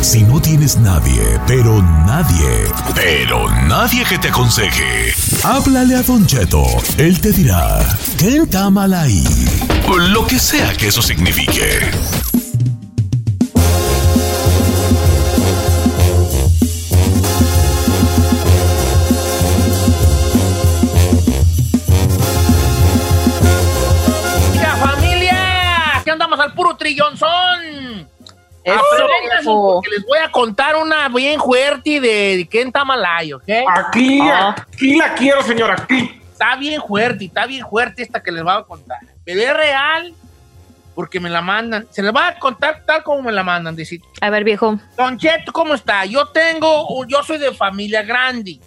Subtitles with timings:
[0.00, 5.12] Si no tienes nadie, pero nadie, pero nadie que te aconseje,
[5.44, 6.64] háblale a Don Cheto.
[6.96, 7.80] Él te dirá,
[8.16, 9.24] ¿qué está mal ahí?
[10.10, 11.90] Lo que sea que eso signifique.
[24.52, 26.02] ¡Mira, familia!
[26.04, 28.08] ¡Que andamos al puro trillonzón!
[29.50, 29.70] Eso.
[29.74, 33.48] Porque les voy a contar una bien fuerte de Ken Tamalay, ¿ok?
[33.76, 34.54] Aquí, Ah.
[34.72, 36.20] aquí la quiero, señora, aquí.
[36.32, 38.98] Está bien fuerte, está bien fuerte esta que les voy a contar.
[39.24, 40.14] Pero es real
[40.94, 41.86] porque me la mandan.
[41.90, 43.74] Se les va a contar tal como me la mandan.
[43.74, 44.78] Decir, A ver, viejo.
[44.96, 46.04] Don Cheto, ¿cómo está?
[46.04, 48.58] Yo tengo, yo soy de familia grande.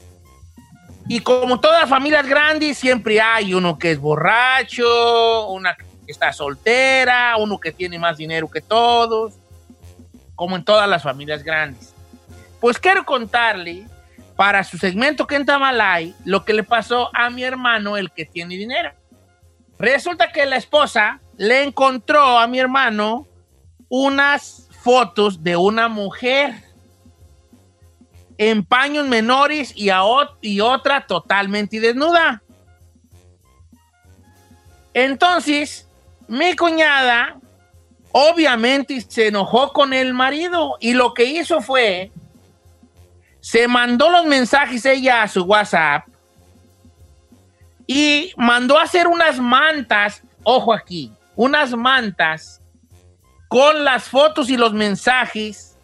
[1.08, 6.32] Y como todas las familias grandes, siempre hay uno que es borracho, una que está
[6.32, 9.34] soltera, uno que tiene más dinero que todos,
[10.42, 11.94] como en todas las familias grandes.
[12.60, 13.86] Pues quiero contarle,
[14.36, 18.26] para su segmento que en Tamalay, lo que le pasó a mi hermano, el que
[18.26, 18.92] tiene dinero.
[19.78, 23.28] Resulta que la esposa le encontró a mi hermano
[23.88, 26.56] unas fotos de una mujer
[28.40, 30.02] en paños menores y, a
[30.42, 32.42] y otra totalmente desnuda.
[34.92, 35.88] Entonces,
[36.28, 37.41] mi cuñada
[38.12, 42.12] obviamente se enojó con el marido y lo que hizo fue,
[43.40, 46.08] se mandó los mensajes ella a su WhatsApp
[47.88, 52.62] y mandó a hacer unas mantas, ojo aquí, unas mantas
[53.48, 55.78] con las fotos y los mensajes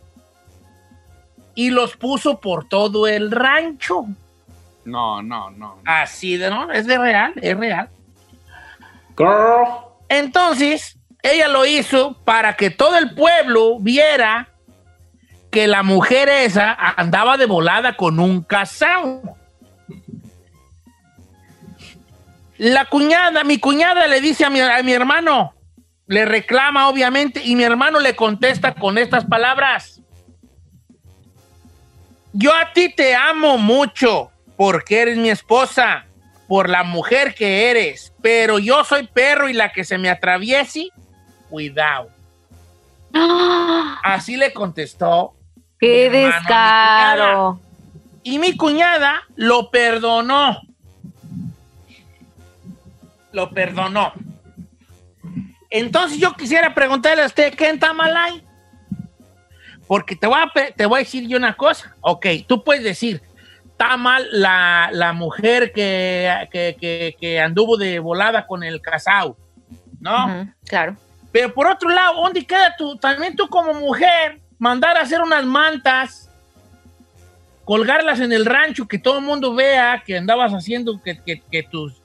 [1.55, 4.05] y los puso por todo el rancho.
[4.85, 5.79] No, no, no.
[5.83, 6.71] Así de, ¿no?
[6.71, 7.89] Es de real, es real.
[9.17, 9.67] Girl.
[10.07, 10.96] Entonces,
[11.31, 14.49] ella lo hizo para que todo el pueblo viera
[15.51, 19.21] que la mujer esa andaba de volada con un casado.
[22.57, 25.53] La cuñada, mi cuñada le dice a mi, a mi hermano,
[26.07, 30.01] le reclama obviamente, y mi hermano le contesta con estas palabras.
[32.33, 36.07] Yo a ti te amo mucho porque eres mi esposa,
[36.47, 40.89] por la mujer que eres, pero yo soy perro y la que se me atraviese,
[41.49, 42.09] cuidado.
[44.03, 45.33] Así le contestó.
[45.79, 47.59] ¡Qué Mi hermano, mi descaro!
[48.23, 50.61] Y mi cuñada lo perdonó.
[53.31, 54.13] Lo perdonó.
[55.69, 58.43] Entonces yo quisiera preguntarle a usted, ¿qué está mal ahí?
[59.85, 61.95] Porque te voy, a, te voy a decir yo una cosa.
[62.01, 63.21] Ok, tú puedes decir,
[63.67, 69.37] está mal la, la mujer que, que, que- que anduvo de volada con el casado,
[69.99, 70.27] ¿no?
[70.65, 70.95] Claro.
[71.37, 72.97] Pero por otro lado, ¿dónde queda tú?
[72.97, 76.31] También tú como mujer, mandar a hacer unas mantas,
[77.63, 81.61] colgarlas en el rancho, que todo el mundo vea que andabas haciendo, que, que, que
[81.61, 82.01] tus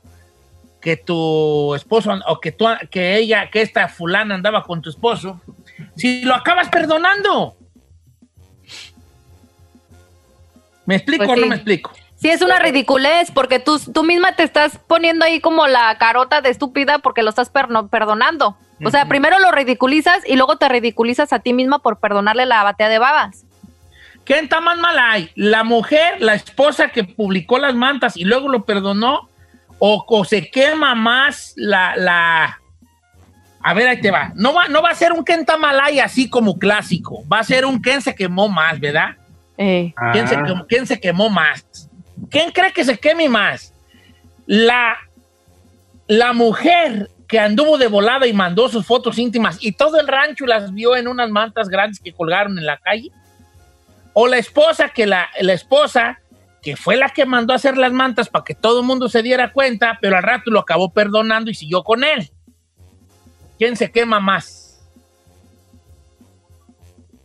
[0.82, 5.40] que tu esposo o que, tú, que ella, que esta fulana andaba con tu esposo,
[5.96, 7.56] si lo acabas perdonando.
[10.84, 11.90] ¿Me explico Pues o no me explico?
[12.16, 16.42] Sí, es una ridiculez porque tú, tú misma te estás poniendo ahí como la carota
[16.42, 18.58] de estúpida porque lo estás perno- perdonando.
[18.84, 22.62] O sea, primero lo ridiculizas y luego te ridiculizas a ti misma por perdonarle la
[22.62, 23.44] batea de babas.
[24.24, 25.30] ¿Quién está más mal ahí?
[25.34, 29.28] ¿La mujer, la esposa que publicó las mantas y luego lo perdonó?
[29.78, 32.60] ¿O, o se quema más la, la...
[33.60, 34.32] A ver, ahí te va.
[34.36, 37.24] No va, no va a ser un Ken Tamalay así como clásico.
[37.28, 39.16] Va a ser un Ken se quemó más, ¿verdad?
[39.58, 41.88] Eh, ¿Quién, se quemó, quién se quemó más?
[42.30, 43.72] ¿Quién cree que se queme más?
[44.46, 44.96] La,
[46.06, 50.44] la mujer que anduvo de volada y mandó sus fotos íntimas y todo el rancho
[50.44, 53.10] las vio en unas mantas grandes que colgaron en la calle.
[54.12, 56.20] O la esposa que la, la esposa
[56.60, 59.22] que fue la que mandó a hacer las mantas para que todo el mundo se
[59.22, 62.30] diera cuenta, pero al rato lo acabó perdonando y siguió con él.
[63.56, 64.86] ¿Quién se quema más?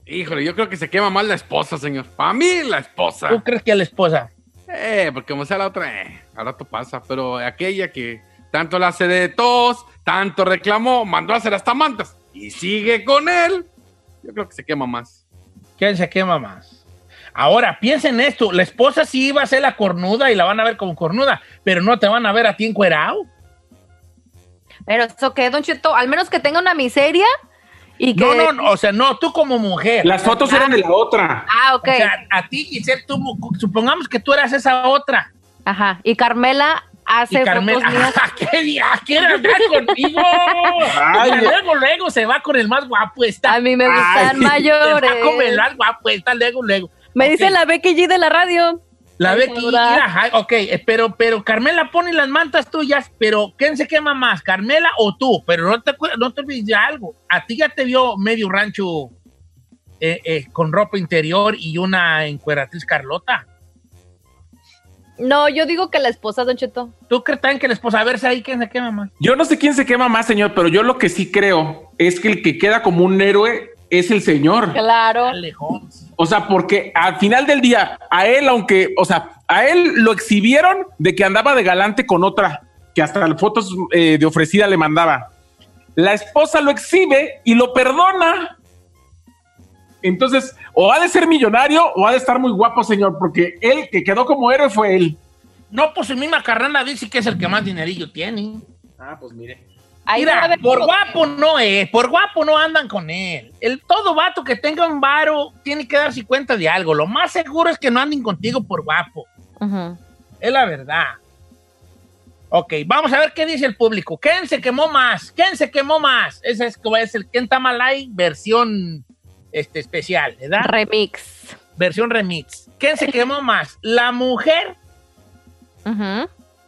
[0.05, 2.05] Híjole, yo creo que se quema más la esposa, señor.
[2.05, 3.27] Para mí, la esposa.
[3.27, 4.31] ¿Tú crees que la esposa?
[4.69, 7.03] Eh, porque como sea la otra, eh, al rato pasa.
[7.05, 8.21] Pero aquella que
[8.57, 13.29] tanto la hace de tos, tanto reclamó, mandó a hacer hasta mantas y sigue con
[13.29, 13.67] él,
[14.23, 15.27] yo creo que se quema más.
[15.77, 16.83] ¿Quién se quema más?
[17.35, 20.63] Ahora, piensen esto, la esposa sí iba a ser la cornuda y la van a
[20.63, 23.27] ver como cornuda, pero no te van a ver a ti encuerado.
[24.87, 27.27] Pero eso que, Don Cheto, al menos que tenga una miseria
[27.99, 28.25] y que...
[28.25, 30.03] No, no, no, o sea, no, tú como mujer.
[30.03, 31.45] Las fotos eran de la otra.
[31.47, 31.89] Ah, ok.
[31.89, 33.19] O sea, a ti, Giselle, tú,
[33.59, 35.31] supongamos que tú eras esa otra.
[35.63, 35.99] Ajá.
[36.01, 38.13] Y Carmela hace y Carmela, fotos mías.
[38.51, 38.85] ¿qué día?
[39.05, 39.53] ¿Quiere andar?
[40.95, 43.23] Ay, Y luego, luego se va con el más guapo.
[43.23, 43.55] Está.
[43.55, 45.11] A mí me gustan Ay, Se mayores.
[45.11, 46.91] va con el más guapo, está luego, luego.
[47.15, 48.81] Me dice la Becky G de la radio.
[49.17, 53.75] La Ay, Becky, ay, ok, eh, pero, pero Carmela pone las mantas tuyas, pero ¿quién
[53.75, 55.43] se quema más, Carmela o tú?
[55.47, 59.09] Pero no te, no te olvides de algo, a ti ya te vio medio rancho
[59.99, 63.47] eh, eh, con ropa interior y una encueratriz Carlota.
[65.19, 66.89] No, yo digo que la esposa, Don Cheto.
[67.07, 69.09] ¿Tú crees también que la esposa, a ver si ahí quién se quema más?
[69.19, 72.19] Yo no sé quién se quema más, señor, pero yo lo que sí creo es
[72.19, 74.73] que el que queda como un héroe es el señor.
[74.73, 75.31] Claro.
[76.15, 80.11] O sea, porque al final del día, a él, aunque, o sea, a él lo
[80.11, 82.61] exhibieron de que andaba de galante con otra,
[82.93, 85.29] que hasta las fotos eh, de ofrecida le mandaba.
[85.95, 88.56] La esposa lo exhibe y lo perdona.
[90.01, 93.89] Entonces, o ha de ser millonario o ha de estar muy guapo, señor, porque él
[93.91, 95.17] que quedó como héroe fue él.
[95.69, 98.61] No, pues su misma carnada dice que es el que más dinerillo tiene.
[98.97, 99.65] Ah, pues mire.
[100.09, 103.51] Ahí Mira, por guapo no es, por guapo no andan con él.
[103.59, 106.93] El todo vato que tenga un varo tiene que darse cuenta de algo.
[106.93, 109.25] Lo más seguro es que no anden contigo por guapo.
[110.39, 111.07] Es la verdad.
[112.47, 114.17] Ok, vamos a ver qué dice el público.
[114.17, 115.29] ¿Quién se quemó más?
[115.33, 116.39] ¿Quién se quemó más?
[116.41, 119.03] Ese es, es el Kentamalay versión
[119.51, 120.61] este, especial, ¿verdad?
[120.65, 121.55] Remix.
[121.75, 122.69] versión remix.
[122.77, 123.77] ¿Quién se quemó más?
[123.81, 124.75] ¿La mujer?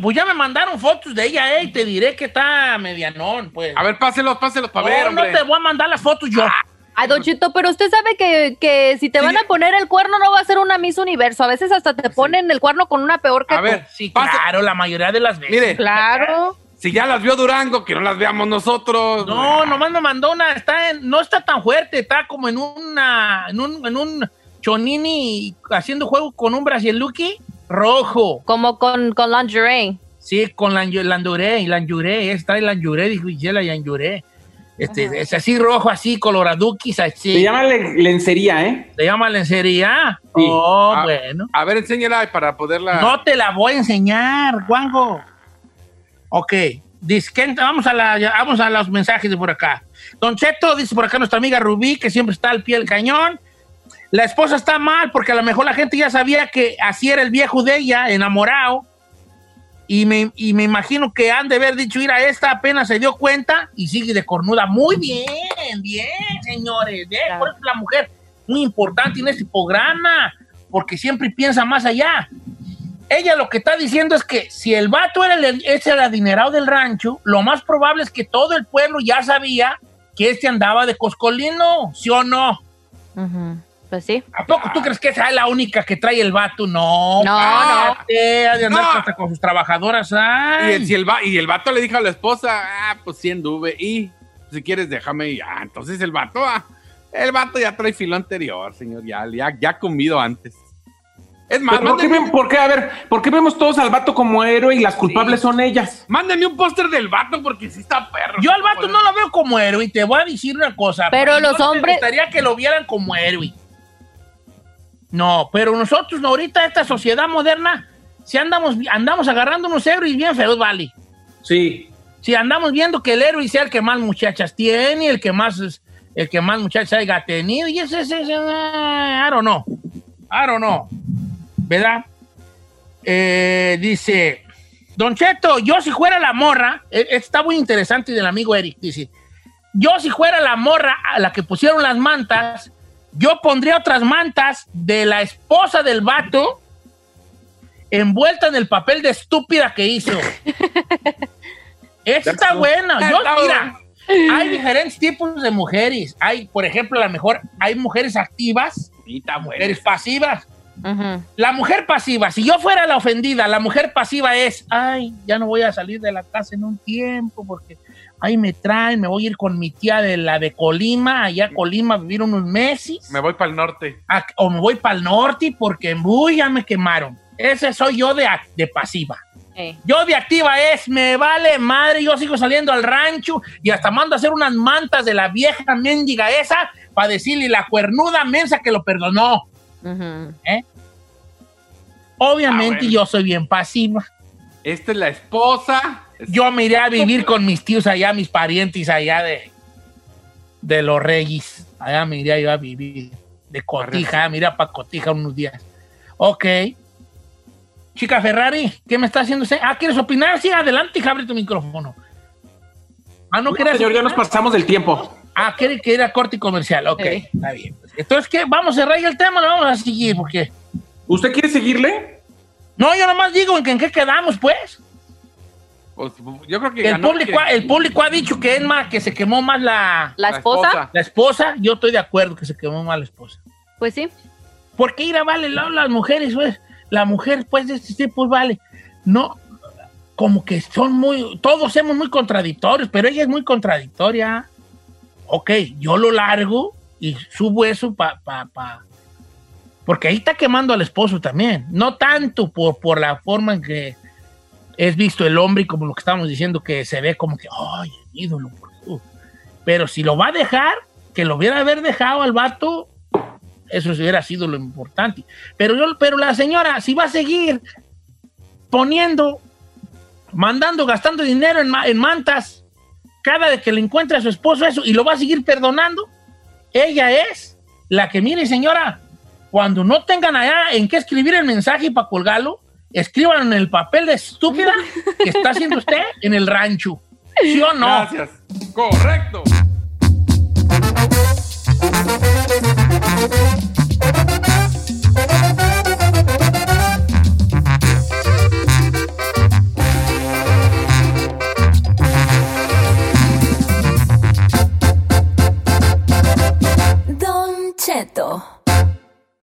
[0.00, 3.74] Pues ya me mandaron fotos de ella, eh, y te diré que está medianón, pues.
[3.76, 5.38] A ver, páselos, páselos para no, ver, no hombre.
[5.38, 6.46] te voy a mandar las fotos yo.
[6.94, 10.18] Ay, Don Cheto, pero usted sabe que, que si te van a poner el cuerno
[10.18, 11.42] no va a ser una Miss Universo.
[11.44, 13.64] A veces hasta te ponen el cuerno con una peor que A tú.
[13.64, 15.54] ver, Sí, pase- claro, la mayoría de las veces.
[15.60, 15.76] Mire.
[15.76, 16.56] Claro.
[16.76, 19.26] Si ya las vio Durango, que no las veamos nosotros.
[19.26, 23.46] No, nomás me mandó una, está en- no está tan fuerte, está como en una,
[23.48, 24.30] en un, en un
[24.60, 27.36] chonini haciendo juego con un brasieluki
[27.68, 28.42] rojo.
[28.44, 29.98] Como con, con lingerie.
[30.18, 34.24] Sí, con la landuré, está el lanjuré, dijo Gisela Yanjuré.
[34.78, 37.34] Este, es así rojo, así, coloraduquis, así.
[37.34, 38.90] Se llama le- lencería, ¿eh?
[38.96, 40.18] ¿Se llama lencería?
[40.34, 40.44] Sí.
[40.48, 41.46] Oh, bueno.
[41.52, 43.00] A ver, enséñala para poderla.
[43.00, 45.20] No te la voy a enseñar, Juanjo.
[46.30, 46.52] Ok.
[47.34, 49.82] ¿quién- vamos, a la, ya- vamos a los mensajes de por acá.
[50.20, 53.38] Don Cheto, dice por acá nuestra amiga Rubí, que siempre está al pie del cañón.
[54.10, 57.22] La esposa está mal porque a lo mejor la gente ya sabía que así era
[57.22, 58.86] el viejo de ella, enamorado.
[59.94, 62.98] Y me, y me imagino que han de haber dicho, ir a esta apenas se
[62.98, 64.64] dio cuenta y sigue de cornuda.
[64.64, 66.08] Muy bien, bien,
[66.40, 67.06] señores.
[67.10, 68.10] Bien, Por eso la mujer,
[68.46, 70.32] muy importante en este programa,
[70.70, 72.26] porque siempre piensa más allá.
[73.10, 76.50] Ella lo que está diciendo es que si el vato era el, es el adinerado
[76.52, 79.78] del rancho, lo más probable es que todo el pueblo ya sabía
[80.16, 82.60] que este andaba de coscolino, ¿sí o no?
[83.14, 83.58] Ujú.
[83.92, 84.24] Pues sí.
[84.32, 86.66] ¿A poco tú crees que esa es la única que trae el vato?
[86.66, 88.90] No, No, cállate, ha de andar No.
[88.92, 90.10] hasta con sus trabajadoras.
[90.10, 93.18] Y el, si el va- y el vato le dijo a la esposa, ah, pues
[93.18, 93.76] sí anduve.
[93.78, 94.10] Y
[94.50, 95.28] si quieres, déjame.
[95.32, 96.64] Y, ah, entonces el vato, ah,
[97.12, 99.04] el vato ya trae filo anterior, señor.
[99.04, 100.54] Ya, ya, ya ha comido antes.
[101.50, 102.56] Es más, ¿por, qué, por qué?
[102.56, 106.06] A ver, ¿por qué vemos todos al vato como héroe y las culpables son ellas?
[106.08, 108.40] mándenme un póster del vato porque sí está perro.
[108.40, 111.08] Yo al vato no lo veo como héroe y te voy a decir una cosa.
[111.10, 113.52] Pero los no me hombres- gustaría que lo vieran como héroe.
[115.12, 117.88] No, pero nosotros no, ahorita esta sociedad moderna,
[118.24, 120.92] si andamos, andamos agarrando unos héroes bien feos, vale.
[121.42, 121.88] Sí.
[122.22, 125.80] Si andamos viendo que el héroe sea el que más muchachas tiene, el que más,
[126.14, 129.64] el que más muchachas haya tenido, y ese, ese, ese, ah, I don't know.
[130.30, 130.88] I don't know.
[131.58, 132.06] ¿Verdad?
[133.04, 134.44] Eh, dice,
[134.96, 139.10] Don Cheto, yo si fuera la morra, eh, está muy interesante del amigo Eric, dice,
[139.74, 142.72] yo si fuera la morra a la que pusieron las mantas,
[143.12, 146.60] yo pondría otras mantas de la esposa del vato
[147.90, 150.18] envuelta en el papel de estúpida que hizo.
[152.04, 153.10] Esta está buena.
[153.10, 153.78] Yo, mira,
[154.32, 156.16] hay diferentes tipos de mujeres.
[156.18, 159.40] Hay, por ejemplo, a lo mejor hay mujeres activas bueno.
[159.42, 160.46] mujeres pasivas.
[160.78, 161.22] Ujú.
[161.36, 165.46] La mujer pasiva, si yo fuera la ofendida, la mujer pasiva es, ay, ya no
[165.46, 167.76] voy a salir de la casa en un tiempo porque
[168.22, 171.46] ahí me traen, me voy a ir con mi tía de la de Colima, allá
[171.46, 173.98] a Colima a vivir unos meses, Me voy para el norte.
[174.08, 177.18] a- o me voy para el norte porque en Buy ya me quemaron.
[177.36, 178.26] Ese soy yo de,
[178.56, 179.18] de pasiva.
[179.56, 179.76] Eh.
[179.84, 184.14] Yo de activa es, me vale madre, yo sigo saliendo al rancho y hasta mando
[184.14, 188.70] a hacer unas mantas de la vieja mendiga esa para decirle la cuernuda mensa que
[188.70, 189.42] lo perdonó.
[189.82, 190.32] Ujú.
[192.18, 192.90] Obviamente Ah, bueno.
[192.90, 194.04] yo soy bien pasiva.
[194.62, 196.02] Esta es la esposa.
[196.28, 199.50] Yo me iré a vivir con mis tíos allá, mis parientes allá de,
[200.60, 201.66] de los Reyes.
[201.78, 203.10] Allá me iré yo a vivir.
[203.50, 205.60] De Cotija, me iré para Cotija unos días.
[206.16, 206.44] Ok.
[207.94, 209.58] Chica Ferrari, ¿qué me está haciendo usted?
[209.62, 210.40] Ah, ¿quieres opinar?
[210.40, 211.94] Sí, adelante, hija, abre tu micrófono.
[213.30, 215.14] Ah, no, No, señor, ya nos pasamos del tiempo.
[215.34, 216.86] Ah, quiere que ir a corte comercial.
[216.86, 217.74] Ok, está bien.
[217.96, 218.44] Entonces, ¿qué?
[218.46, 220.16] ¿Vamos a cerrar el tema lo vamos a seguir?
[220.16, 220.50] Porque...
[221.06, 222.20] ¿Usted quiere seguirle?
[222.76, 224.80] No, yo nomás digo en qué quedamos, pues.
[226.48, 228.88] Yo creo que El ganó público, que- ha- el público ha dicho que es más,
[228.88, 230.90] que se quemó más la, ¿La esposa?
[230.92, 231.54] la esposa.
[231.60, 233.40] Yo estoy de acuerdo que se quemó más la esposa.
[233.78, 234.08] Pues sí.
[234.76, 236.58] Porque ir a vale la- las mujeres, pues,
[236.90, 238.58] la mujer, pues, de este tipo, vale.
[239.04, 239.36] No,
[240.16, 244.48] como que son muy, todos somos muy contradictorios, pero ella es muy contradictoria.
[245.26, 248.82] Ok, yo lo largo y subo eso para, pa, pa-
[249.84, 251.66] porque ahí está quemando al esposo también.
[251.70, 253.96] No tanto por, por la forma en que
[254.76, 257.48] es visto el hombre y como lo que estamos diciendo, que se ve como que,
[257.50, 258.50] ay, ídolo.
[258.50, 259.00] por favor".
[259.64, 260.74] Pero si lo va a dejar,
[261.14, 262.88] que lo hubiera haber dejado al vato,
[263.68, 265.24] eso hubiera sido lo importante.
[265.56, 267.60] Pero, yo, pero la señora, si va a seguir
[268.70, 269.40] poniendo,
[270.32, 272.64] mandando, gastando dinero en, en mantas,
[273.22, 276.08] cada vez que le encuentra a su esposo eso, y lo va a seguir perdonando,
[276.72, 277.58] ella es
[277.88, 279.00] la que, mire señora,
[279.50, 282.60] cuando no tengan allá en qué escribir el mensaje para colgarlo,
[282.92, 284.72] escriban en el papel de estúpida
[285.18, 287.00] que está haciendo usted en el rancho.
[287.40, 287.86] ¿Sí o no?
[287.86, 288.30] Gracias.
[288.74, 289.42] Correcto.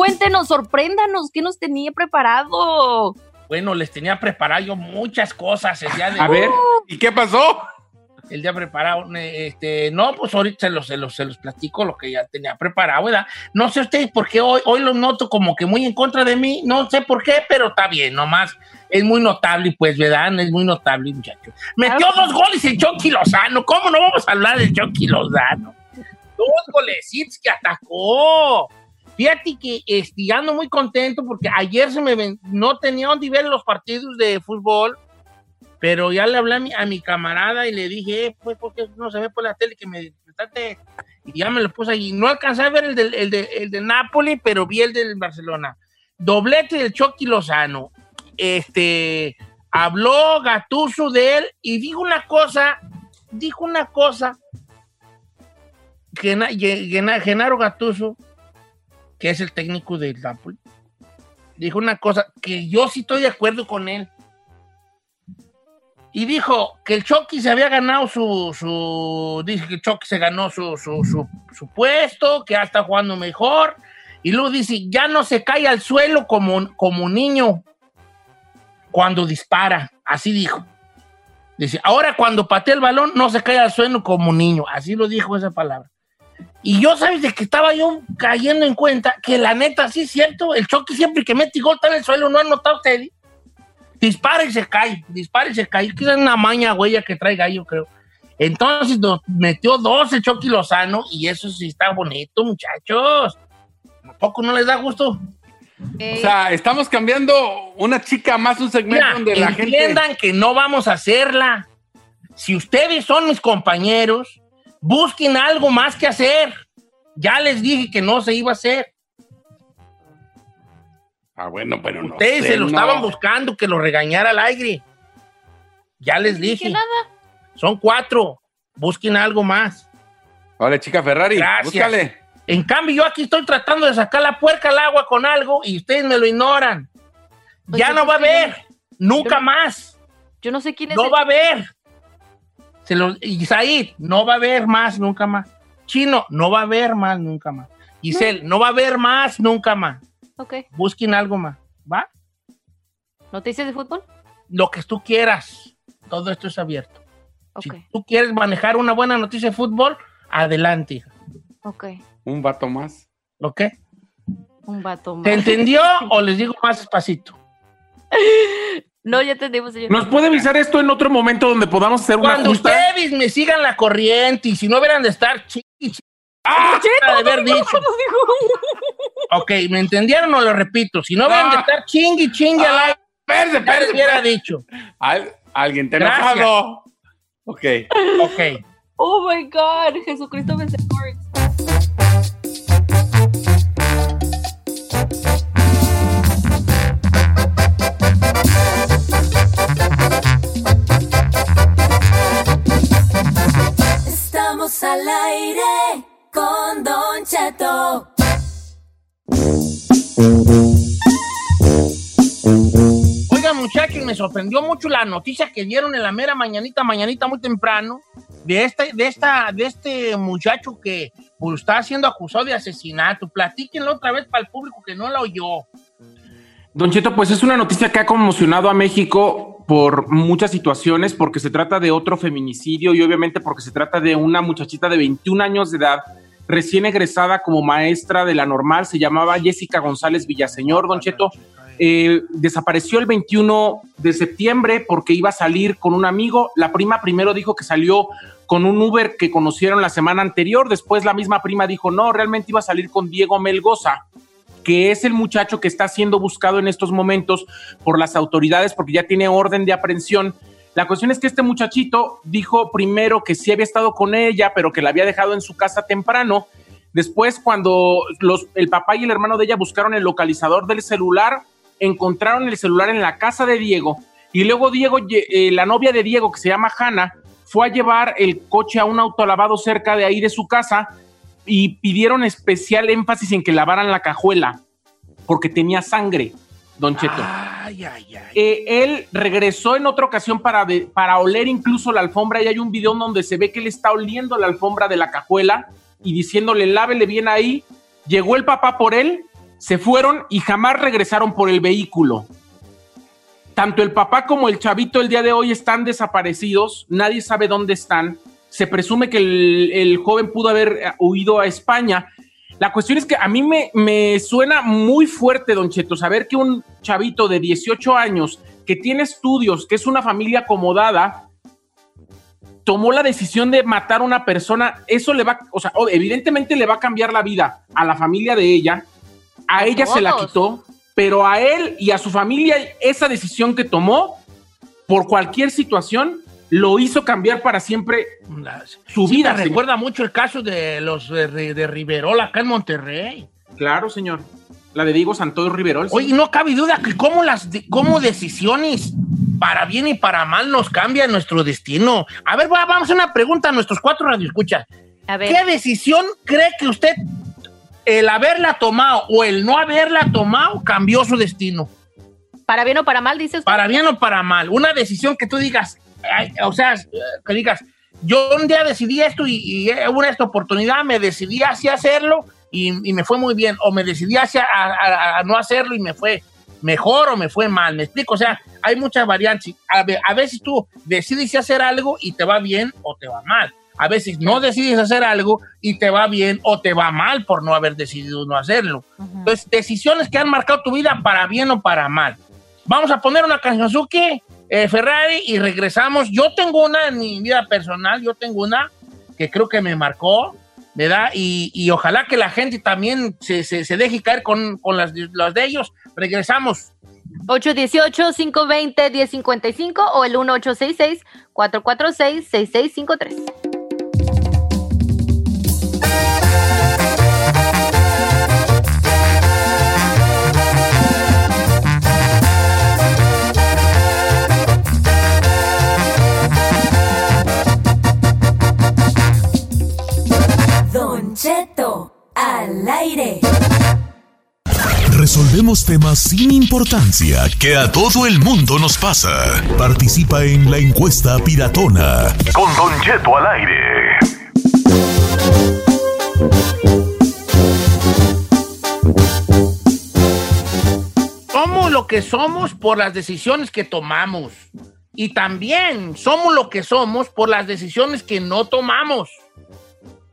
[0.00, 3.14] Cuéntenos, sorpréndanos, ¿qué nos tenía preparado?
[3.48, 6.48] Bueno, les tenía preparado yo muchas cosas el día de A ver,
[6.88, 7.60] ¿y qué pasó?
[8.30, 11.84] El día preparado, eh, este, no, pues ahorita se los, se los, se los platico
[11.84, 13.26] lo que ya tenía preparado, ¿verdad?
[13.52, 16.34] No sé ustedes por qué hoy, hoy lo noto como que muy en contra de
[16.34, 18.56] mí, no sé por qué, pero está bien, nomás
[18.88, 20.40] es muy notable, pues, ¿verdad?
[20.40, 21.52] Es muy notable, muchacho.
[21.76, 25.74] Metió dos goles en Chucky Lozano, ¿cómo no vamos a hablar de Chucky Lozano?
[26.38, 28.70] Dos golecitos que atacó.
[29.20, 33.44] Fíjate que este, ando muy contento porque ayer se me ven- no tenía dónde ver
[33.44, 34.96] los partidos de fútbol,
[35.78, 38.88] pero ya le hablé a mi, a mi camarada y le dije, eh, pues, porque
[38.96, 40.00] no se ve por la tele que me?
[41.26, 42.12] Y ya me lo puse ahí.
[42.12, 45.14] No alcancé a ver el del, el de, el de Napoli, pero vi el del
[45.16, 45.76] Barcelona.
[46.16, 47.92] Doblete del Chucky Lozano.
[48.38, 49.36] Este,
[49.70, 52.78] habló Gatuso de él y dijo una cosa,
[53.30, 54.38] dijo una cosa,
[56.14, 58.16] Gena- Ge- Gena- Genaro Gatuso,
[59.20, 60.58] que es el técnico del Napoli,
[61.56, 64.08] dijo una cosa que yo sí estoy de acuerdo con él.
[66.12, 70.50] Y dijo que el Chucky se había ganado su, su dice que Chucky se ganó
[70.50, 73.76] su, su, su, su puesto, que ya está jugando mejor.
[74.22, 77.62] Y luego dice, ya no se cae al suelo como, como niño
[78.90, 79.92] cuando dispara.
[80.04, 80.66] Así dijo.
[81.56, 84.64] Dice, ahora cuando patea el balón no se cae al suelo como niño.
[84.66, 85.90] Así lo dijo esa palabra.
[86.62, 89.16] Y yo, ¿sabes de que estaba yo cayendo en cuenta?
[89.22, 92.04] Que la neta, sí es cierto, el Chucky siempre que mete gol está en el
[92.04, 93.08] suelo, ¿no han notado ustedes?
[93.98, 95.94] Dispara y se cae, dispara y se cae.
[95.94, 97.86] Quizás una maña huella que traiga, yo creo.
[98.38, 103.38] Entonces nos metió dos el Chucky Lozano y eso sí está bonito, muchachos.
[104.02, 105.20] ¿A poco no les da gusto?
[105.80, 109.62] O sea, estamos cambiando una chica más un segmento Mira, donde la gente.
[109.64, 111.68] entiendan que no vamos a hacerla.
[112.34, 114.40] Si ustedes son mis compañeros,
[114.80, 116.54] busquen algo más que hacer.
[117.16, 118.94] Ya les dije que no se iba a hacer.
[121.36, 122.14] Ah, bueno, pero no.
[122.14, 122.68] Ustedes sé, se lo no.
[122.68, 124.82] estaban buscando que lo regañara al aire.
[125.98, 126.72] Ya les dije.
[127.54, 128.40] Son cuatro.
[128.74, 129.88] Busquen algo más.
[130.58, 131.64] Vale, chica Ferrari, Gracias.
[131.72, 132.18] búscale.
[132.46, 135.76] En cambio, yo aquí estoy tratando de sacar la puerca al agua con algo y
[135.78, 136.88] ustedes me lo ignoran.
[137.68, 138.56] Pues ya no va a haber.
[138.98, 139.98] Nunca Yo más.
[140.42, 140.96] Yo no sé quién es.
[140.96, 141.70] No el- va a haber.
[142.90, 145.48] Se lo, Isaí, no va a haber más, nunca más.
[145.86, 147.68] Chino, no va a haber más, nunca más.
[148.02, 150.02] Giselle, no va a haber más, nunca más.
[150.34, 150.54] Ok.
[150.72, 151.56] Busquen algo más,
[151.90, 152.10] ¿va?
[153.30, 154.02] ¿Noticias de fútbol?
[154.48, 155.76] Lo que tú quieras.
[156.08, 157.00] Todo esto es abierto.
[157.52, 159.96] Ok, Si tú quieres manejar una buena noticia de fútbol,
[160.28, 160.94] adelante.
[160.94, 161.12] hija.
[161.62, 161.84] ok,
[162.24, 163.08] Un vato más.
[163.40, 163.60] ¿Ok?
[164.64, 165.38] Un vato ¿Se mal.
[165.38, 167.38] entendió o les digo más despacito?
[169.02, 169.90] No, ya entendimos, señor.
[169.90, 172.68] ¿Nos puede avisar esto en otro momento donde podamos hacer una Cuando junta?
[172.70, 175.92] ustedes me sigan la corriente y si no hubieran de estar chi, chi-
[176.44, 176.78] ¡Ah!
[176.82, 177.64] de haber dicho.
[179.32, 181.02] Ok, ¿me entendieron o lo repito?
[181.04, 181.60] Si no hubieran de Ah.
[181.60, 184.64] estar chingui, chingue al aire, Espérese, ya hubiera dicho.
[184.98, 186.82] Al- alguien te enojado.
[187.44, 187.64] Ok.
[188.22, 188.40] Ok.
[189.02, 190.86] Oh my God, Jesucristo vencedor.
[204.62, 208.08] Estamos al aire con Don Cheto.
[213.30, 217.40] Oigan, muchachos, me sorprendió mucho la noticia que dieron en la mera mañanita, mañanita muy
[217.40, 218.02] temprano,
[218.44, 223.28] de este, de esta, de este muchacho que pues, está siendo acusado de asesinato.
[223.28, 225.64] Platíquenlo otra vez para el público que no la oyó.
[226.74, 231.38] Don Cheto, pues es una noticia que ha conmocionado a México por muchas situaciones, porque
[231.38, 235.44] se trata de otro feminicidio y obviamente porque se trata de una muchachita de 21
[235.44, 236.00] años de edad,
[236.48, 241.30] recién egresada como maestra de la normal, se llamaba Jessica González Villaseñor, Don Cheto.
[241.78, 246.50] Eh, desapareció el 21 de septiembre porque iba a salir con un amigo.
[246.56, 248.08] La prima primero dijo que salió
[248.46, 250.68] con un Uber que conocieron la semana anterior.
[250.68, 254.06] Después la misma prima dijo, no, realmente iba a salir con Diego Melgoza
[254.64, 257.46] que es el muchacho que está siendo buscado en estos momentos
[257.84, 260.34] por las autoridades porque ya tiene orden de aprehensión.
[260.74, 264.72] La cuestión es que este muchachito dijo primero que sí había estado con ella, pero
[264.72, 266.46] que la había dejado en su casa temprano.
[266.92, 271.42] Después, cuando los, el papá y el hermano de ella buscaron el localizador del celular,
[271.78, 273.96] encontraron el celular en la casa de Diego.
[274.32, 277.72] Y luego Diego, lle- eh, la novia de Diego, que se llama Hanna, fue a
[277.72, 280.88] llevar el coche a un autolavado cerca de ahí de su casa
[281.52, 284.60] y pidieron especial énfasis en que lavaran la cajuela
[285.26, 286.32] porque tenía sangre,
[286.78, 287.14] Don Cheto.
[287.18, 288.22] Ay, ay, ay.
[288.34, 292.58] Eh, él regresó en otra ocasión para, de- para oler incluso la alfombra y hay
[292.58, 295.68] un video donde se ve que él está oliendo la alfombra de la cajuela
[296.04, 297.64] y diciéndole lávele bien ahí.
[298.06, 299.24] Llegó el papá por él,
[299.58, 302.26] se fueron y jamás regresaron por el vehículo.
[303.54, 307.74] Tanto el papá como el chavito el día de hoy están desaparecidos, nadie sabe dónde
[307.74, 308.18] están.
[308.50, 312.08] Se presume que el, el joven pudo haber eh, huido a España.
[312.58, 316.36] La cuestión es que a mí me, me suena muy fuerte, Don Cheto, saber que
[316.36, 321.30] un chavito de 18 años que tiene estudios, que es una familia acomodada,
[322.64, 324.84] tomó la decisión de matar a una persona.
[324.86, 328.36] Eso le va, o sea, evidentemente le va a cambiar la vida a la familia
[328.36, 328.84] de ella.
[329.48, 330.62] A ella se la quitó,
[330.94, 334.18] pero a él y a su familia esa decisión que tomó
[334.86, 338.06] por cualquier situación lo hizo cambiar para siempre
[338.86, 339.32] su Sí, vida.
[339.34, 343.28] me recuerda mucho el caso de los de, de, de Riverol acá en Monterrey.
[343.56, 344.20] Claro, señor.
[344.74, 345.88] La de Diego Santoyo Riverol.
[345.88, 345.96] sí.
[345.96, 348.92] Oye, no cabe duda que cómo las de- cómo decisiones
[349.40, 352.06] para bien y para mal nos cambian nuestro destino.
[352.24, 354.66] A ver, va- vamos a una pregunta a nuestros cuatro radioescuchas.
[355.08, 355.28] A ver.
[355.34, 356.92] ¿Qué decisión cree que usted,
[357.84, 361.68] el haberla tomado o el no haberla tomado, cambió su destino?
[362.46, 363.42] ¿Para bien o para mal, dices?
[363.44, 364.50] Para bien o para mal.
[364.50, 365.78] Una decisión que tú digas,
[366.44, 366.74] o sea,
[367.26, 367.64] que digas,
[368.02, 369.34] yo un día decidí esto y,
[369.68, 373.70] y hubo esta oportunidad, me decidí hacia hacerlo y, y me fue muy bien, o
[373.72, 376.22] me decidí hacia a, a- a no hacerlo y me fue
[376.62, 377.76] mejor o me fue mal.
[377.76, 378.14] ¿Me explico?
[378.14, 379.54] O sea, hay muchas variantes.
[379.72, 383.52] A, a veces tú decides hacer algo y te va bien o te va mal.
[383.78, 387.42] A veces no decides hacer algo y te va bien o te va mal por
[387.42, 388.84] no haber decidido no hacerlo.
[388.98, 392.16] Entonces, decisiones que han marcado tu vida para bien o para mal.
[392.66, 396.08] Vamos a poner una canción Suzuki, eh, Ferrari y regresamos.
[396.10, 398.70] Yo tengo una en mi vida personal, yo tengo una
[399.16, 400.36] que creo que me marcó,
[400.74, 401.10] ¿verdad?
[401.14, 403.44] Y, y ojalá que la gente también se,
[403.76, 405.72] deje caer con, con las, las de ellos.
[405.94, 406.72] Regresamos.
[407.26, 413.59] 818-520-1055 o el 1866 446 6653
[432.20, 433.20] al aire.
[434.92, 439.42] Resolvemos temas sin importancia que a todo el mundo nos pasa.
[439.56, 442.14] Participa en la encuesta piratona.
[442.34, 443.98] Con Don Cheto al aire.
[451.32, 454.32] Somos lo que somos por las decisiones que tomamos.
[454.92, 459.08] Y también somos lo que somos por las decisiones que no tomamos.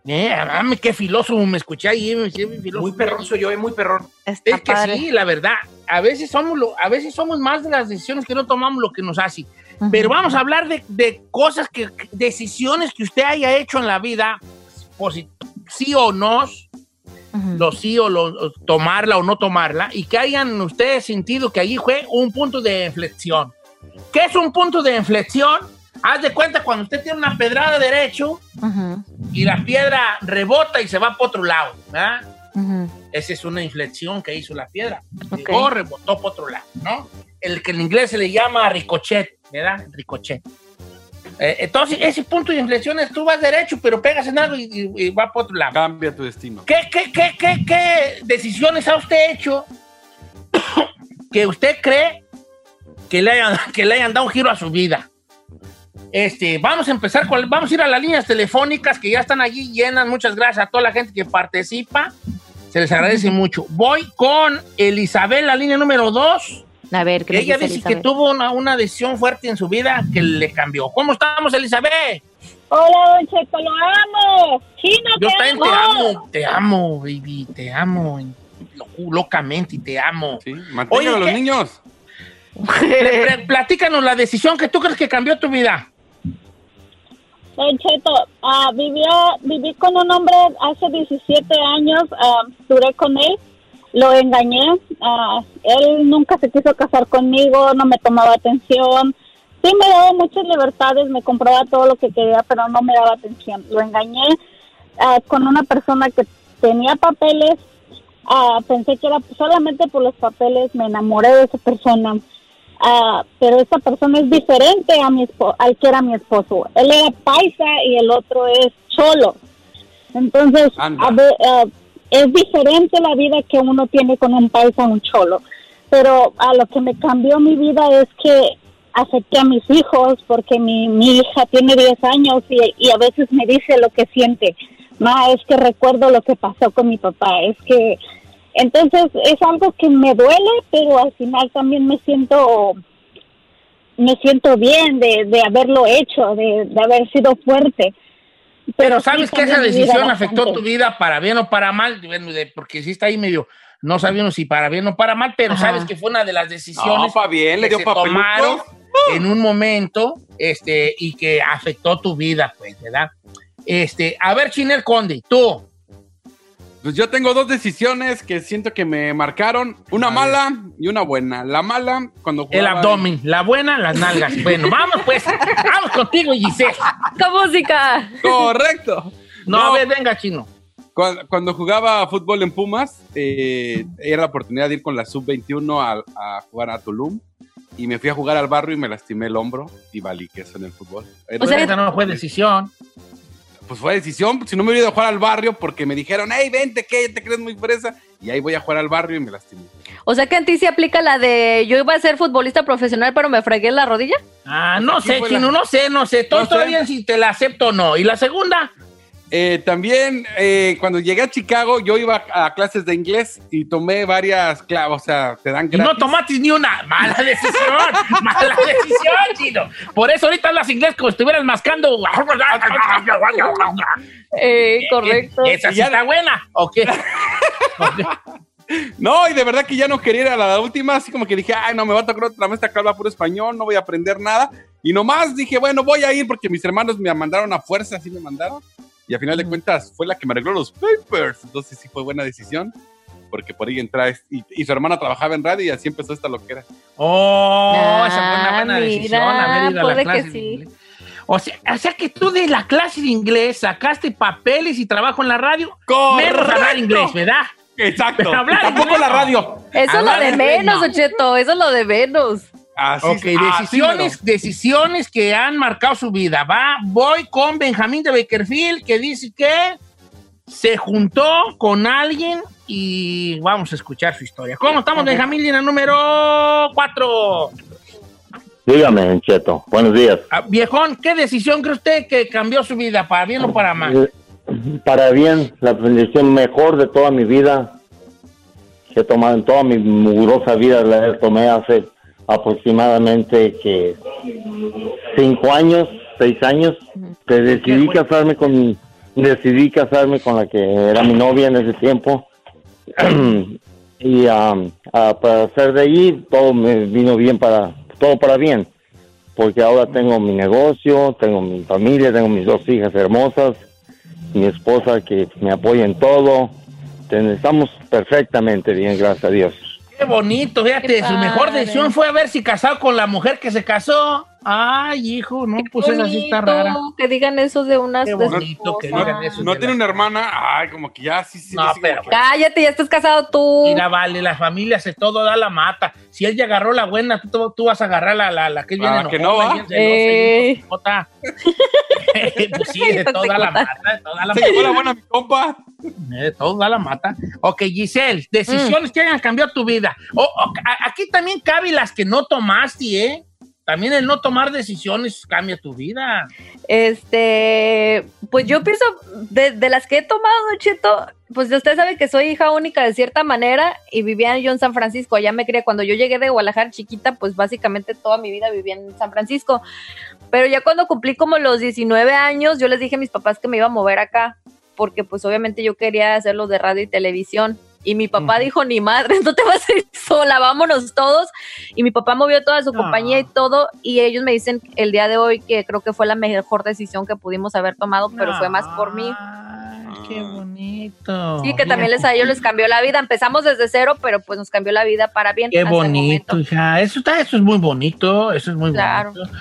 [0.07, 2.15] Eh, dame qué filósofo me escuché ahí.
[2.15, 2.87] me decía, filósofo.
[2.87, 4.07] Muy perrón soy yo, eh, muy perrón.
[4.25, 5.55] Es que sí, la verdad.
[5.87, 8.91] A veces somos lo, a veces somos más de las decisiones que no tomamos lo
[8.91, 9.45] que nos hace.
[9.91, 13.99] Pero vamos a hablar de, de cosas que, decisiones que usted haya hecho en la
[13.99, 14.39] vida,
[15.69, 16.45] sí o no,
[17.57, 21.77] lo sí o lo, tomarla o no tomarla, y que hayan ustedes sentido que allí
[21.77, 23.53] fue un punto de inflexión.
[24.11, 25.59] ¿Qué es un punto de inflexión?
[26.03, 28.39] Haz de cuenta cuando usted tiene una pedrada derecho
[29.33, 31.75] y la piedra rebota y se va para otro lado.
[31.91, 32.21] ¿verdad?
[33.11, 35.01] Esa es una inflexión que hizo la piedra.
[35.35, 37.07] Llegó, rebotó para otro lado, ¿no?
[37.39, 39.85] El que en inglés se le llama ricochet, ¿verdad?
[39.91, 40.41] Ricochet.
[41.39, 44.63] Eh, entonces, ese punto de inflexión es tú vas derecho, pero pegas en algo y,
[44.63, 45.73] y- y va para otro lado.
[45.73, 46.65] Cambia tu destino.
[46.65, 49.63] ¿Qué, qué, qué, qué, qué decisiones ha usted hecho
[51.31, 52.23] que usted cree
[53.09, 55.09] que le, hayan, que le hayan dado un giro a su vida?
[56.11, 59.41] Este, vamos a empezar con, vamos a ir a las líneas telefónicas que ya están
[59.41, 60.07] allí llenas.
[60.07, 62.13] Muchas gracias a toda la gente que participa.
[62.69, 63.65] Se les agradece mucho.
[63.69, 66.63] Voy con Elizabeth, la línea número 2.
[66.91, 70.21] A ver, ¿qué ella dice que tuvo una, una decisión fuerte en su vida que
[70.21, 70.89] le cambió.
[70.89, 72.23] ¿Cómo estamos, Elizabeth?
[72.69, 74.61] Hola, Don Cheto, lo amo.
[74.77, 75.65] Chino, Yo te también amo.
[75.65, 78.19] te amo, te amo, baby, te amo
[78.75, 80.39] lo- locamente y te amo.
[80.71, 81.81] Mantengan a los ¿qué- niños.
[83.47, 85.91] Platícanos la decisión que tú crees que cambió tu vida.
[87.57, 87.75] Don
[88.43, 89.09] ah, vivió,
[89.41, 93.35] viví con un hombre hace 17 años, ah, duré con él,
[93.93, 99.15] lo engañé, ah, él nunca se quiso casar conmigo, no me tomaba atención,
[99.63, 103.13] sí me daba muchas libertades, me compraba todo lo que quería, pero no me daba
[103.13, 103.65] atención.
[103.71, 104.27] Lo engañé
[105.27, 106.27] con una persona que
[106.61, 107.55] tenía papeles,
[108.67, 112.17] pensé que era solamente por los papeles, me enamoré de esa persona.
[112.79, 116.67] Ah, pero esta persona es diferente a mi espo- al que era mi esposo.
[116.75, 119.35] Él era paisa y el otro es cholo.
[120.13, 121.63] Entonces, a ver, ah,
[122.11, 125.41] es diferente la vida que uno tiene con un paisa un cholo.
[125.89, 128.57] Pero a lo que me cambió mi vida es que
[128.93, 133.31] acepté a mis hijos porque mi, mi hija tiene 10 años y, y a veces
[133.31, 134.55] me dice lo que siente.
[134.99, 137.41] No, es que recuerdo lo que pasó con mi papá.
[137.43, 137.97] Es que
[138.57, 142.73] entonces es algo que me duele, pero al final también me siento
[143.97, 147.93] me siento bien de, de haberlo hecho, de, de haber sido fuerte.
[148.75, 150.25] Pero sabes que esa decisión bastante.
[150.25, 152.01] afectó tu vida para bien o para mal,
[152.53, 153.47] porque sí está ahí medio,
[153.81, 155.67] no sabíamos si para bien o para mal, pero Ajá.
[155.67, 158.59] sabes que fue una de las decisiones No, pa' bien, le que dio se tomaron
[159.13, 163.09] en un momento este, y que afectó tu vida, pues, ¿verdad?
[163.65, 165.67] Este, a ver, Chinel Conde, tú.
[166.87, 169.75] Pues yo tengo dos decisiones que siento que me marcaron.
[169.91, 171.43] Una mala y una buena.
[171.43, 174.31] La mala, cuando El jugaba- abdomen, la buena, las nalgas.
[174.41, 176.71] Bueno, vamos pues, vamos contigo, Giselle.
[177.19, 178.09] ¡Con música!
[178.21, 179.11] Correcto.
[179.45, 180.47] No, a ver, venga, chino.
[180.93, 185.81] Cuando, cuando jugaba fútbol en Pumas, eh, era la oportunidad de ir con la sub-21
[186.15, 187.19] a, a jugar a Tulum.
[187.77, 190.39] Y me fui a jugar al barrio y me lastimé el hombro y valí que
[190.39, 191.03] eso en el fútbol.
[191.37, 192.71] O sea, esa no fue decisión.
[193.67, 196.29] Pues fue decisión, si no me hubiera ido a jugar al barrio porque me dijeron,
[196.33, 197.95] hey, vente, que te crees muy fresa.
[198.21, 199.61] Y ahí voy a jugar al barrio y me lastimé.
[200.05, 203.13] O sea que en ti se aplica la de yo iba a ser futbolista profesional,
[203.13, 204.15] pero me fregué la rodilla.
[204.45, 206.23] Ah, no Aquí sé, chino, la- no sé, no sé.
[206.23, 206.67] Todo No está sé.
[206.67, 207.97] bien si te la acepto o no.
[207.97, 208.71] ¿Y la segunda?
[209.29, 214.05] Eh, también, eh, cuando llegué a Chicago, yo iba a clases de inglés y tomé
[214.05, 215.99] varias clases, o sea, te dan Y no gratis.
[215.99, 216.83] tomaste ni una.
[216.83, 217.53] Mala decisión.
[218.23, 219.69] mala decisión, chino.
[219.93, 221.97] Por eso ahorita hablas inglés como si estuvieras mascando.
[224.39, 225.45] Eh, correcto.
[225.45, 226.47] Esa sí está buena.
[226.53, 226.85] ¿O qué?
[228.97, 231.37] No, y de verdad que ya no quería ir a la última, así como que
[231.37, 233.75] dije, ay, no, me va a tocar otra maestra que habla puro español, no voy
[233.75, 234.51] a aprender nada.
[234.83, 238.09] Y nomás dije, bueno, voy a ir porque mis hermanos me mandaron a fuerza, así
[238.11, 238.61] me mandaron.
[239.07, 241.39] Y a final de cuentas fue la que me arregló los papers.
[241.43, 242.73] Entonces sí fue buena decisión,
[243.29, 246.27] porque por ahí entra, y, y su hermana trabajaba en radio y así empezó esta
[246.27, 246.63] loquera.
[246.97, 249.21] Oh, esa fue una Ah, buena mira, decisión.
[249.21, 250.63] Haber ido a la puede clase que sí.
[251.29, 255.21] O sea, o sea que tú de la clase de inglés sacaste papeles y trabajo
[255.21, 255.77] en la radio.
[256.17, 257.41] Menos hablar inglés, ¿verdad?
[257.75, 258.23] Exacto.
[258.23, 259.57] Pero hablar Y tampoco inglés la radio.
[259.73, 260.85] Eso es lo de menos, no.
[260.87, 262.41] Ocheto, eso es lo de menos.
[262.77, 266.43] Así, Ok, así decisiones, decisiones que han marcado su vida.
[266.43, 269.77] Va, voy con Benjamín de Bakerfield que dice que
[270.45, 271.23] se juntó
[271.57, 274.57] con alguien y vamos a escuchar su historia.
[274.57, 275.41] ¿Cómo estamos, Benjamín?
[275.41, 277.49] Línea número 4.
[278.67, 279.63] Dígame, Cheto.
[279.67, 280.19] Buenos días.
[280.47, 284.11] viejón, ¿qué decisión cree usted que cambió su vida, para bien o para mal?
[284.85, 287.73] Para bien, la decisión mejor de toda mi vida
[288.93, 291.85] que he tomado en toda mi mugrosa vida, la tomé hace
[292.27, 293.95] aproximadamente que
[295.15, 295.87] cinco años,
[296.19, 296.75] seis años,
[297.25, 298.77] que decidí casarme con
[299.15, 302.27] decidí casarme con la que era mi novia en ese tiempo.
[303.99, 304.53] y a
[304.91, 308.67] para hacer de ahí todo me vino bien para todo para bien
[309.35, 313.55] porque ahora tengo mi negocio tengo mi familia tengo mis dos hijas hermosas
[314.33, 316.49] mi esposa que me apoya en todo.
[317.09, 319.66] Estamos perfectamente bien gracias a Dios
[319.97, 323.63] Qué bonito, fíjate, Qué su mejor decisión fue haberse casado con la mujer que se
[323.63, 324.27] casó.
[324.49, 326.73] Ay, hijo, no, pues esa sí está rara.
[326.97, 329.43] Que digan eso de unas Qué bonito que digan eso.
[329.43, 330.29] No de tiene una hermana.
[330.31, 331.53] Ay, como que ya sí, sí.
[331.55, 333.63] No, pero- Cállate, ya estás casado tú.
[333.65, 335.93] Mira, vale, la familia se todo da la mata.
[336.11, 338.75] Si él ya agarró la buena, tú, tú vas a agarrar la, la, la que
[338.75, 339.53] es bien La que enojona, no va.
[339.53, 340.41] bien celosa y Eh.
[340.43, 341.09] bien toxicota.
[342.57, 344.73] pues sí, de todo da la mata, de todo da la Se llevó la mata.
[344.75, 345.57] buena mi compa.
[345.83, 347.15] Eh, De todo da la mata.
[347.41, 349.95] Ok, Giselle, decisiones que hayan cambiado tu vida.
[350.15, 353.23] O- o- a- aquí también cabe las que no tomaste, ¿eh?
[353.67, 356.29] También el no tomar decisiones cambia tu vida.
[356.69, 358.85] Este, pues yo pienso,
[359.29, 362.93] de, de las que he tomado, Cheto, pues usted sabe que soy hija única de
[362.93, 366.29] cierta manera y vivía yo en San Francisco, allá me crié, cuando yo llegué de
[366.29, 369.61] Guadalajara chiquita, pues básicamente toda mi vida vivía en San Francisco,
[370.31, 373.49] pero ya cuando cumplí como los 19 años, yo les dije a mis papás que
[373.49, 374.37] me iba a mover acá,
[374.77, 377.59] porque pues obviamente yo quería hacerlo de radio y televisión.
[377.89, 381.29] Y mi papá dijo, ni madre, no te vas a ir sola, vámonos todos.
[381.73, 382.73] Y mi papá movió toda su Ah.
[382.77, 383.69] compañía y todo.
[383.81, 387.05] Y ellos me dicen el día de hoy que creo que fue la mejor decisión
[387.07, 389.09] que pudimos haber tomado, pero fue más por mí.
[389.17, 391.41] Ay, qué bonito.
[391.45, 392.99] Sí, que también les, a ellos les cambió la vida.
[392.99, 395.49] Empezamos desde cero, pero pues nos cambió la vida para bien.
[395.49, 396.81] Qué bonito, hija.
[396.81, 398.33] Eso, está, eso es muy bonito.
[398.33, 399.13] Eso es muy Claro.
[399.13, 399.31] bonito.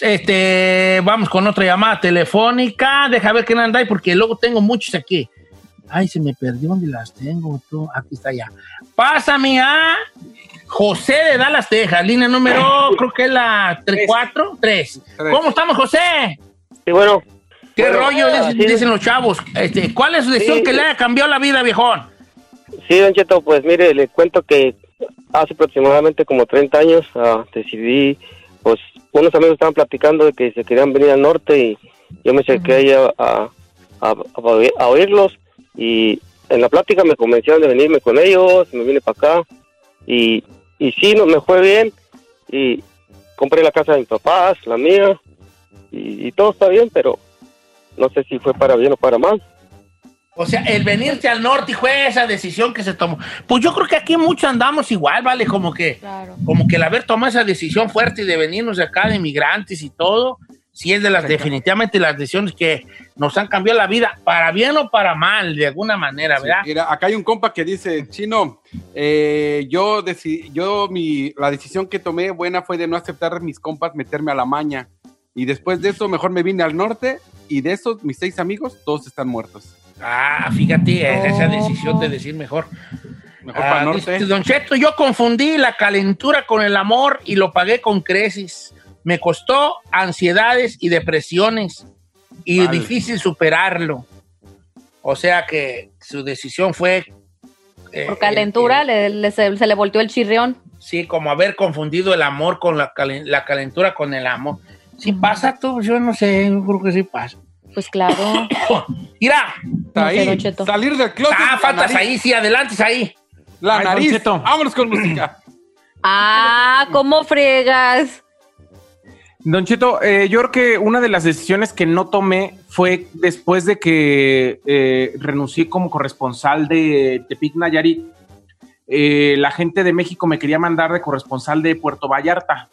[0.00, 3.08] Este, vamos con otra llamada telefónica.
[3.10, 5.28] Deja ver quién anda ahí, porque luego tengo muchos aquí.
[5.92, 7.60] Ay, se me perdió donde las tengo.
[7.68, 7.88] tú?
[7.94, 8.46] Aquí está ya.
[8.94, 9.96] Pásame a
[10.66, 12.04] José de Dallas, Texas.
[12.06, 15.00] Línea número, creo que es la 4, 3.
[15.30, 15.98] ¿Cómo estamos, José?
[16.84, 17.22] Sí, bueno.
[17.76, 19.38] ¿Qué Bueno, rollo ah, dicen, los chavos?
[19.54, 20.62] Este, ¿Cuál es su decisión Sí.
[20.64, 22.02] que le haya cambiado la vida, viejón?
[22.86, 24.76] Sí, Don Cheto, pues mire, le cuento que
[25.32, 28.18] hace aproximadamente como 30 años ah, decidí,
[28.62, 28.78] pues
[29.12, 31.78] unos amigos estaban platicando de que se querían venir al norte y
[32.24, 33.48] yo me acerqué ahí a, a,
[34.02, 35.38] a- a oí- a oírlos
[35.76, 39.48] y en la plática me convencieron de venirme con ellos, me vine para acá
[40.06, 40.44] y,
[40.78, 41.92] y sí, no, me fue bien
[42.50, 42.82] y
[43.36, 45.18] compré la casa de mis papás, la mía
[45.90, 47.18] y, y todo está bien, pero
[47.96, 49.42] no sé si fue para bien o para mal.
[50.34, 53.18] O sea, el venirte al norte y fue esa decisión que se tomó.
[53.46, 55.44] Pues yo creo que aquí muchos andamos igual, ¿vale?
[55.46, 56.00] Como que,
[56.46, 59.90] como que el haber tomado esa decisión fuerte de venirnos de acá, de inmigrantes y
[59.90, 60.38] todo,
[60.72, 64.76] sí es de las definitivamente las decisiones que nos han cambiado la vida, para bien
[64.78, 66.62] o para mal, de alguna manera, Sí, ¿verdad?
[66.64, 68.60] mira, acá hay un compa que dice, Chino,
[68.94, 73.60] eh, yo, deci- yo mi, la decisión que tomé buena fue de no aceptar mis
[73.60, 74.88] compas meterme a la maña.
[75.34, 77.18] Y después de eso, mejor me vine al norte
[77.48, 79.76] y de esos, mis seis amigos, todos están muertos.
[80.00, 82.66] Ah, fíjate, esa decisión de decir mejor.
[83.42, 84.12] Mejor Ah, para el norte.
[84.12, 88.74] dice, Don Cheto, yo confundí la calentura con el amor y lo pagué con creces.
[89.04, 91.86] Me costó ansiedades y depresiones
[92.44, 94.06] y difícil superarlo.
[95.02, 97.04] O sea que su decisión fue...
[97.92, 100.56] eh, Por calentura le- le- se, se le volteó el chirrión.
[100.78, 104.58] Sí, como haber confundido el amor con la, calen- la calentura con el amor.
[104.98, 107.38] Si pasa tú, yo no sé, yo creo que sí pasa.
[107.74, 108.16] Pues claro.
[109.20, 109.54] Mira,
[109.94, 110.64] No Cheto.
[110.66, 111.36] salir del closet.
[111.40, 113.14] Ah, faltas ahí, sí, adelante, ahí.
[113.60, 114.22] La Ay, nariz.
[114.24, 115.38] Vámonos con música.
[116.02, 118.22] Ah, ¿cómo friegas?
[119.44, 123.64] Don Cheto, eh, yo creo que una de las decisiones que no tomé fue después
[123.64, 128.04] de que eh, renuncié como corresponsal de Tepic Nayarit.
[128.86, 132.68] eh, la gente de México me quería mandar de corresponsal de Puerto Vallarta.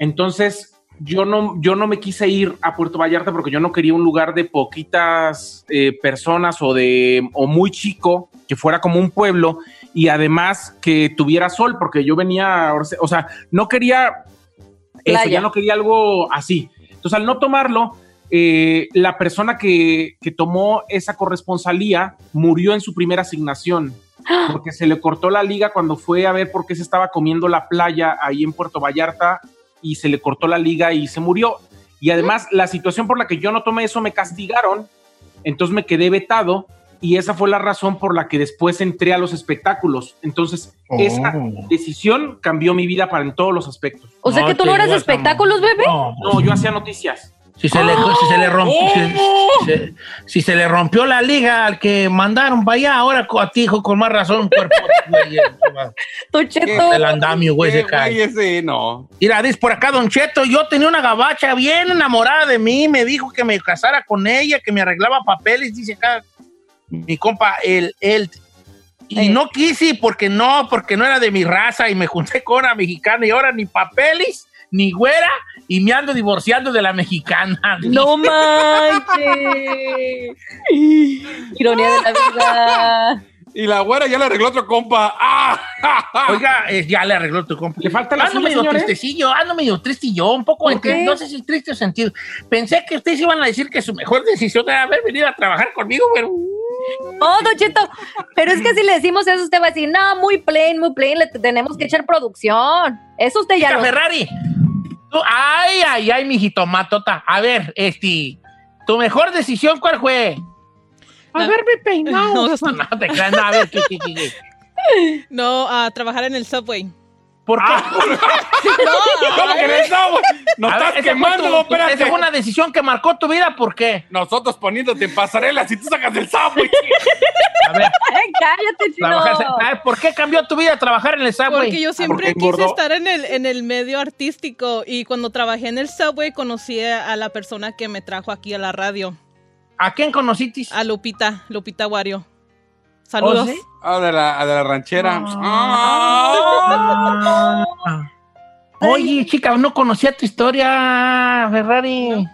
[0.00, 3.94] Entonces, yo no, yo no me quise ir a Puerto Vallarta porque yo no quería
[3.94, 5.64] un lugar de poquitas
[6.02, 9.58] personas o de o muy chico, que fuera como un pueblo
[9.92, 14.24] y además que tuviera sol, porque yo venía, o sea, no quería
[15.04, 16.70] eso, ya no quería algo así.
[16.90, 17.96] Entonces, al no tomarlo,
[18.30, 23.94] eh, la persona que, que tomó esa corresponsalía murió en su primera asignación,
[24.52, 27.48] porque se le cortó la liga cuando fue a ver por qué se estaba comiendo
[27.48, 29.40] la playa ahí en Puerto Vallarta
[29.82, 31.58] y se le cortó la liga y se murió.
[32.00, 34.88] Y además, la situación por la que yo no tomé eso me castigaron,
[35.44, 36.66] entonces me quedé vetado
[37.00, 40.16] y esa fue la razón por la que después entré a los espectáculos.
[40.22, 40.96] Entonces, Oh.
[41.00, 41.32] esa
[41.70, 44.10] decisión cambió mi vida para en todos los aspectos.
[44.20, 45.84] O sea No que tú no eras espectáculos, bebé.
[45.86, 47.32] No, No, yo hacía noticias.
[47.56, 49.94] Si se, le, si, se le rompió, si, si-
[50.26, 53.96] si se le rompió la liga al que mandaron allá, ahora a ti, hijo, con
[53.98, 54.74] más razón, cuerpo.
[55.08, 55.38] güey,
[56.32, 56.92] Tu cheto.
[56.92, 58.24] el andamio, güey, se Eh, cae.
[58.24, 59.08] ese no.
[59.20, 63.04] Mira, dice por acá, Don Cheto, yo tenía una gabacha bien enamorada de mí, me
[63.04, 66.24] dijo que me casara con ella, que me arreglaba papeles, dice acá
[66.88, 68.30] mi compa, el, el,
[69.08, 72.64] y no quise porque no, porque no era de mi raza y me junté con
[72.64, 75.30] una mexicana y ahora ni papeles, ni güera,
[75.68, 77.60] y me ando divorciando de la mexicana.
[77.82, 80.36] No manches.
[80.70, 83.24] Ironía de la vida.
[83.56, 85.14] Y la güera ya le arregló otro compa.
[85.16, 85.60] ¡Ah!
[86.28, 87.80] Oiga, eh, ya le arregló tu compa.
[87.80, 88.78] Le falta la ando suya, medio señor, ¿eh?
[88.80, 91.74] tristecillo, ando medio triste y yo, un poco, ¿Por entre- no sé si triste o
[91.76, 92.12] sentido.
[92.48, 95.72] Pensé que ustedes iban a decir que su mejor decisión era haber venido a trabajar
[95.72, 96.30] conmigo, pero...
[97.20, 97.80] Oh, Don Cheto,
[98.34, 100.92] pero es que si le decimos eso, usted va a decir, no, muy plain, muy
[100.92, 102.98] plain, le tenemos que echar producción.
[103.18, 103.80] Eso usted ya lo...
[103.80, 104.28] Ferrari.
[105.10, 107.22] Tú- ay, ay, ay, mijito matota.
[107.26, 108.38] A ver, este,
[108.86, 110.36] tu mejor decisión, ¿cuál fue?
[111.32, 112.48] Haberme peinado.
[112.62, 114.32] No, no te creas, no, a ver, ¿qué, qué, qué, qué?
[115.30, 116.86] No, a trabajar en el subway.
[117.44, 117.72] ¿Por qué?
[119.36, 120.22] ¿Cómo que no, güey?
[120.56, 121.92] Nos A ver, estás quemando, tu- espérate.
[121.94, 124.06] Esa fue una decisión que marcó tu vida, ¿por qué?
[124.10, 126.70] Nosotros poniéndote en pasarelas y tú sacas el subway.
[127.68, 127.82] A ver,
[128.14, 129.08] Ay, cállate, chino.
[129.08, 131.50] trabajar- a ver, ¿por qué cambió tu vida trabajar en el subway?
[131.68, 132.66] Porque yo siempre porque quise engordó.
[132.66, 137.14] estar en el, en el medio artístico y cuando trabajé en el subway conocí a
[137.16, 139.16] la persona que me trajo aquí a la radio,
[139.78, 140.66] ¿A quién conociste?
[140.72, 142.26] a Lupita, Lupita Wario.
[143.06, 143.48] Saludos.
[143.48, 143.60] ¿Oh, sí?
[143.82, 145.22] Ah, de la, de la ranchera.
[145.26, 146.34] Ah.
[148.80, 152.26] Oye, chica, no conocía tu historia, Ferrari.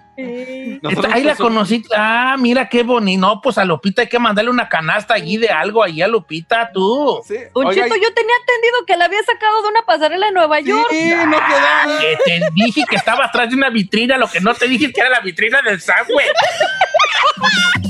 [0.83, 1.83] Nosotros, Ahí la pues, conocí.
[1.97, 3.21] Ah, mira qué bonito.
[3.21, 6.71] No, pues a Lupita hay que mandarle una canasta allí de algo allí a Lupita,
[6.73, 7.23] tú.
[7.27, 10.61] Sí, oiga, Cheto, yo tenía entendido que la había sacado de una pasarela en Nueva
[10.61, 10.89] York.
[10.91, 11.99] sí, no queda.
[12.01, 14.93] Que te dije que estaba atrás de una vitrina, lo que no te dije es
[14.93, 16.27] que era la vitrina del Subway.